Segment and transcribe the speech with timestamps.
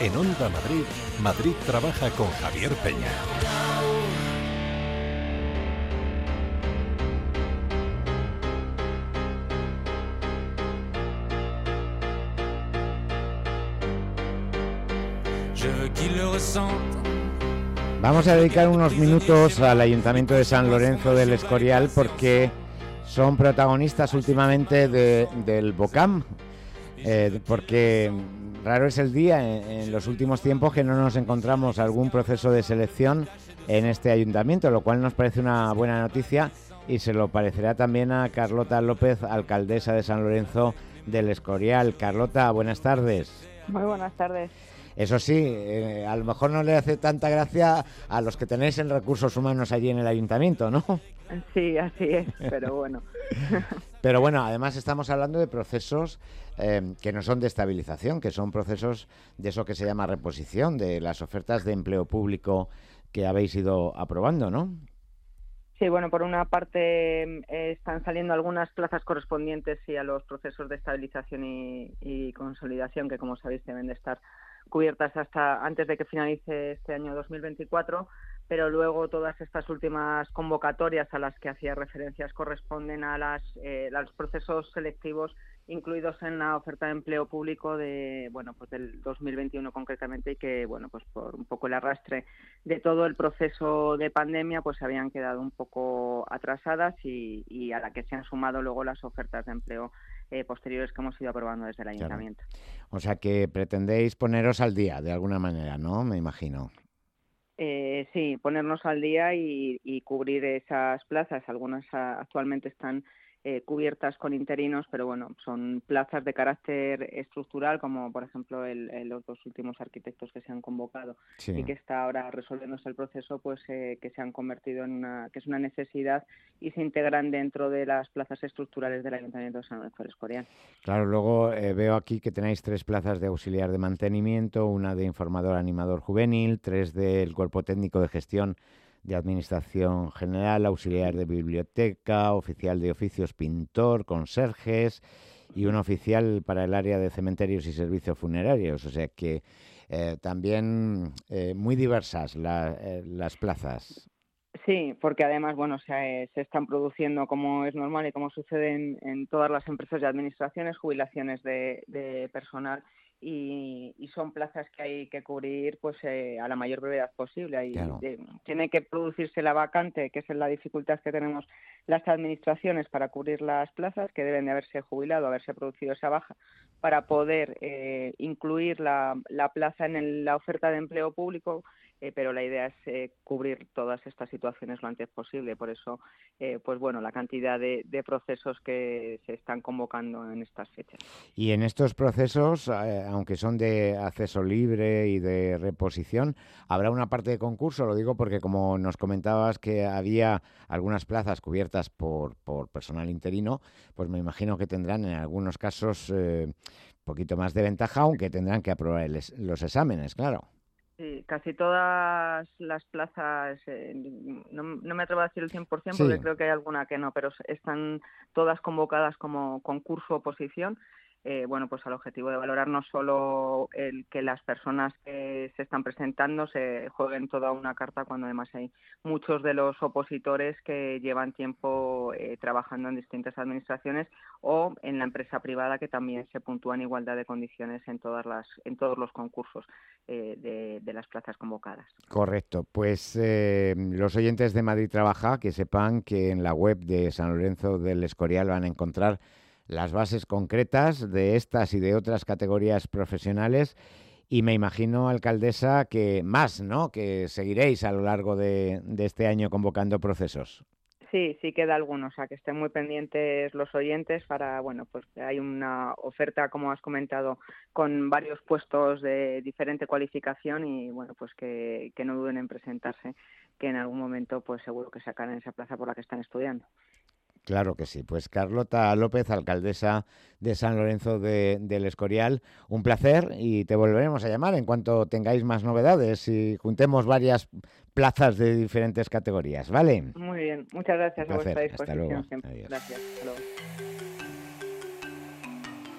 [0.00, 0.84] En Onda Madrid,
[1.20, 3.08] Madrid trabaja con Javier Peña.
[18.00, 22.52] Vamos a dedicar unos minutos al Ayuntamiento de San Lorenzo del Escorial porque
[23.04, 26.22] son protagonistas últimamente del BOCAM,
[27.04, 28.12] eh, porque
[28.64, 32.62] raro es el día en, los últimos tiempos que no nos encontramos algún proceso de
[32.62, 33.28] selección
[33.66, 36.50] en este ayuntamiento, lo cual nos parece una buena noticia
[36.86, 40.74] y se lo parecerá también a Carlota López, alcaldesa de San Lorenzo
[41.06, 41.96] del Escorial.
[41.96, 43.30] Carlota, buenas tardes.
[43.68, 44.50] Muy buenas tardes.
[44.98, 48.78] Eso sí, eh, a lo mejor no le hace tanta gracia a los que tenéis
[48.78, 50.82] en recursos humanos allí en el ayuntamiento, ¿no?
[51.54, 53.04] Sí, así es, pero bueno.
[54.02, 56.18] pero bueno, además estamos hablando de procesos
[56.58, 60.76] eh, que no son de estabilización, que son procesos de eso que se llama reposición,
[60.76, 62.68] de las ofertas de empleo público
[63.12, 64.74] que habéis ido aprobando, ¿no?
[65.78, 70.68] Sí, bueno, por una parte eh, están saliendo algunas plazas correspondientes sí, a los procesos
[70.68, 74.18] de estabilización y consolidación que, como sabéis, deben de estar
[74.68, 78.08] cubiertas hasta antes de que finalice este año 2024,
[78.48, 83.88] pero luego todas estas últimas convocatorias a las que hacía referencias corresponden a las, eh,
[83.92, 85.34] los procesos selectivos
[85.66, 90.64] incluidos en la oferta de empleo público de bueno pues del 2021 concretamente y que
[90.64, 92.24] bueno pues por un poco el arrastre
[92.64, 97.72] de todo el proceso de pandemia pues se habían quedado un poco atrasadas y, y
[97.72, 99.92] a la que se han sumado luego las ofertas de empleo
[100.30, 102.42] eh, posteriores que hemos ido aprobando desde el ayuntamiento.
[102.90, 106.02] O sea que pretendéis poneros al día de alguna manera, ¿no?
[106.04, 106.70] Me imagino.
[107.60, 111.42] Eh, sí, ponernos al día y, y, cubrir esas plazas.
[111.48, 113.04] Algunas ah, actualmente están
[113.44, 118.90] eh, cubiertas con interinos, pero bueno, son plazas de carácter estructural, como por ejemplo el,
[119.08, 123.38] los dos últimos arquitectos que se han convocado y que está ahora resolviéndose el proceso,
[123.38, 126.26] pues eh, que se han convertido en una, que es una necesidad
[126.60, 130.46] y se integran dentro de las plazas estructurales del Ayuntamiento de San Lorenzo del Escorial.
[130.82, 135.04] Claro, luego eh, veo aquí que tenéis tres plazas de auxiliar de mantenimiento, una de
[135.04, 138.56] informador animador juvenil, tres del cuerpo técnico de gestión
[139.02, 145.02] de Administración General, auxiliar de biblioteca, oficial de oficios pintor, conserjes
[145.54, 148.84] y un oficial para el área de cementerios y servicios funerarios.
[148.84, 149.42] O sea que
[149.88, 154.10] eh, también eh, muy diversas eh, las plazas.
[154.66, 159.26] Sí, porque además, bueno, se, se, están produciendo, como es normal y como sucede en,
[159.28, 162.82] todas las empresas y administraciones, jubilaciones de personal
[163.20, 167.58] y, son plazas que hay que cubrir pues eh, a la mayor brevedad posible.
[168.44, 171.46] tiene que producirse la vacante, que es la dificultad que tenemos
[171.86, 176.36] las administraciones para cubrir las plazas, que deben de haberse jubilado, haberse producido esa baja,
[176.80, 181.64] para poder eh, incluir la, la plaza en la oferta de empleo público
[182.00, 185.56] eh, pero la idea es eh, cubrir todas estas situaciones lo antes posible.
[185.56, 185.98] Por eso,
[186.38, 190.98] eh, pues bueno, la cantidad de, procesos que se están convocando en estas fechas.
[191.34, 196.36] Y en estos procesos, aunque son de acceso libre y de reposición,
[196.68, 197.86] habrá una parte de concurso.
[197.86, 203.60] Lo digo porque, como nos comentabas que había algunas plazas cubiertas por, por personal interino,
[203.94, 206.54] pues me imagino que tendrán en algunos casos un
[207.04, 210.48] poquito más de ventaja, aunque tendrán que aprobar los exámenes, claro.
[211.18, 213.92] Sí, casi todas las plazas, eh,
[214.50, 217.30] no, me atrevo a decir el 100% porque creo que hay alguna que no, pero
[217.44, 218.00] están
[218.34, 220.78] todas convocadas como concurso oposición
[221.24, 225.62] eh, bueno, pues al objetivo de valorar no solo el que las personas que se
[225.62, 228.70] están presentando se jueguen toda una carta cuando además hay
[229.02, 234.06] muchos de los opositores que llevan tiempo eh, trabajando en distintas administraciones
[234.42, 238.24] o en la empresa privada que también se puntúa en igualdad de condiciones en todas
[238.24, 239.64] las en todos los concursos
[240.06, 241.86] eh, de, de, las plazas convocadas.
[242.08, 242.64] Correcto.
[242.70, 243.18] Pues
[243.76, 248.04] los oyentes de Madrid Trabaja que sepan que en la web de San Lorenzo del
[248.04, 249.18] Escorial van a encontrar
[249.68, 253.76] las bases concretas de estas y de otras categorías profesionales
[254.30, 256.90] y me imagino, alcaldesa, que más, ¿no?
[256.90, 260.64] Que seguiréis a lo largo de, este año convocando procesos.
[261.10, 265.06] Sí, sí queda alguno, o sea, que estén muy pendientes los oyentes para, bueno, pues
[265.16, 267.38] hay una oferta, como has comentado,
[267.72, 273.14] con varios puestos de diferente cualificación y, bueno, pues que, que no duden en presentarse,
[273.58, 276.66] que en algún momento, pues seguro que sacarán esa plaza por la que están estudiando.
[277.48, 278.02] Claro que sí.
[278.02, 280.04] Pues Carlota López, alcaldesa
[280.38, 285.06] de San Lorenzo de, del Escorial, un placer y te volveremos a llamar en cuanto
[285.06, 287.48] tengáis más novedades y juntemos varias
[287.94, 290.12] plazas de diferentes categorías, ¿vale?
[290.14, 292.66] Muy bien, muchas gracias a vuestra disposición siempre.
[292.68, 293.00] Gracias.
[293.00, 293.38] Hasta luego.